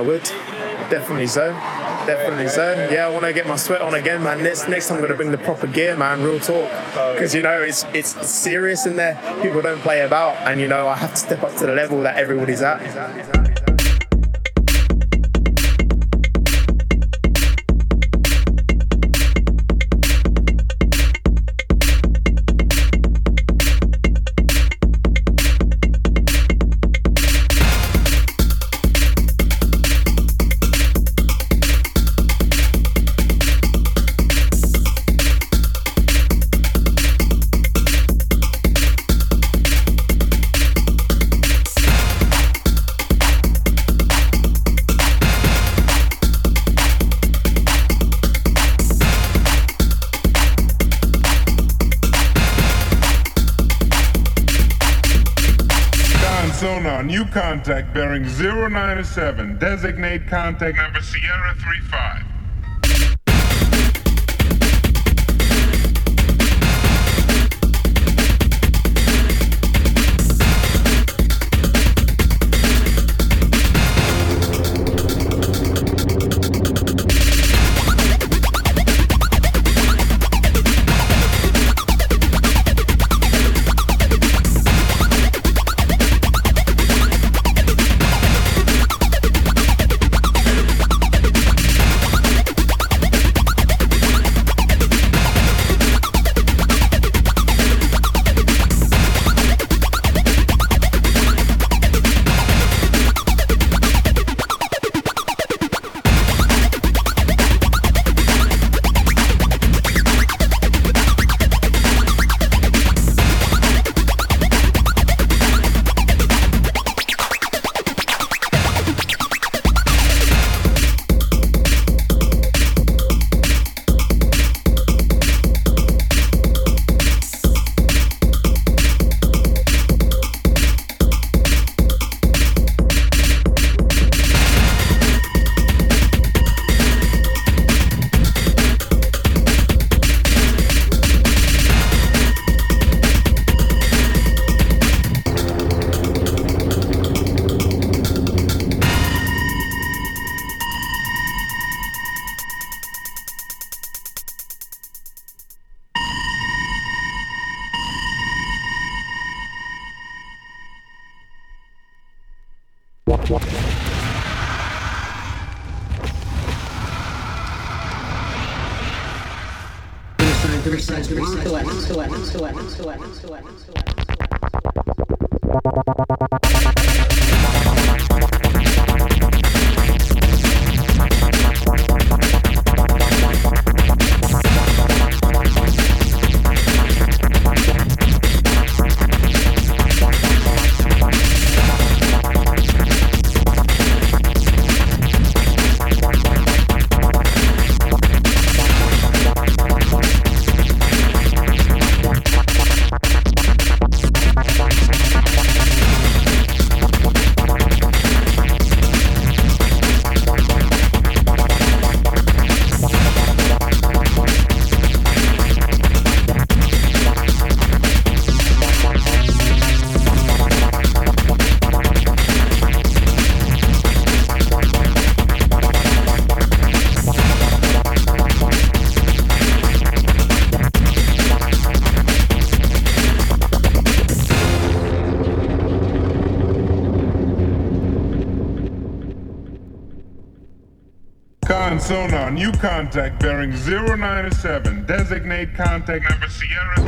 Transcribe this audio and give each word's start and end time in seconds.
I 0.00 0.02
would. 0.02 0.22
Definitely 0.88 1.26
so. 1.26 1.52
Definitely 2.06 2.48
so. 2.48 2.88
Yeah, 2.90 3.06
I 3.06 3.10
want 3.10 3.26
to 3.26 3.34
get 3.34 3.46
my 3.46 3.56
sweat 3.56 3.82
on 3.82 3.94
again, 3.94 4.22
man. 4.22 4.42
Next, 4.42 4.66
next 4.66 4.88
time 4.88 4.96
I'm 4.96 5.02
gonna 5.02 5.14
bring 5.14 5.30
the 5.30 5.36
proper 5.36 5.66
gear, 5.66 5.94
man. 5.94 6.22
Real 6.22 6.40
talk, 6.40 6.70
because 7.12 7.34
you 7.34 7.42
know 7.42 7.60
it's 7.60 7.84
it's 7.92 8.26
serious 8.26 8.86
in 8.86 8.96
there. 8.96 9.20
People 9.42 9.60
don't 9.60 9.80
play 9.80 10.00
about, 10.00 10.36
and 10.48 10.58
you 10.58 10.68
know 10.68 10.88
I 10.88 10.96
have 10.96 11.10
to 11.10 11.16
step 11.16 11.42
up 11.42 11.54
to 11.56 11.66
the 11.66 11.74
level 11.74 12.00
that 12.00 12.16
everybody's 12.16 12.62
at. 12.62 13.49
Contact 57.30 57.94
bearing 57.94 58.24
097, 58.24 59.58
designate 59.58 60.26
contact 60.26 60.76
number 60.76 61.00
Sierra 61.00 61.54
35. 61.54 62.29
Con 163.30 163.40
097, 243.66 244.86
designate 244.86 245.54
contact 245.54 246.08
number 246.08 246.28
Sierra 246.28 246.79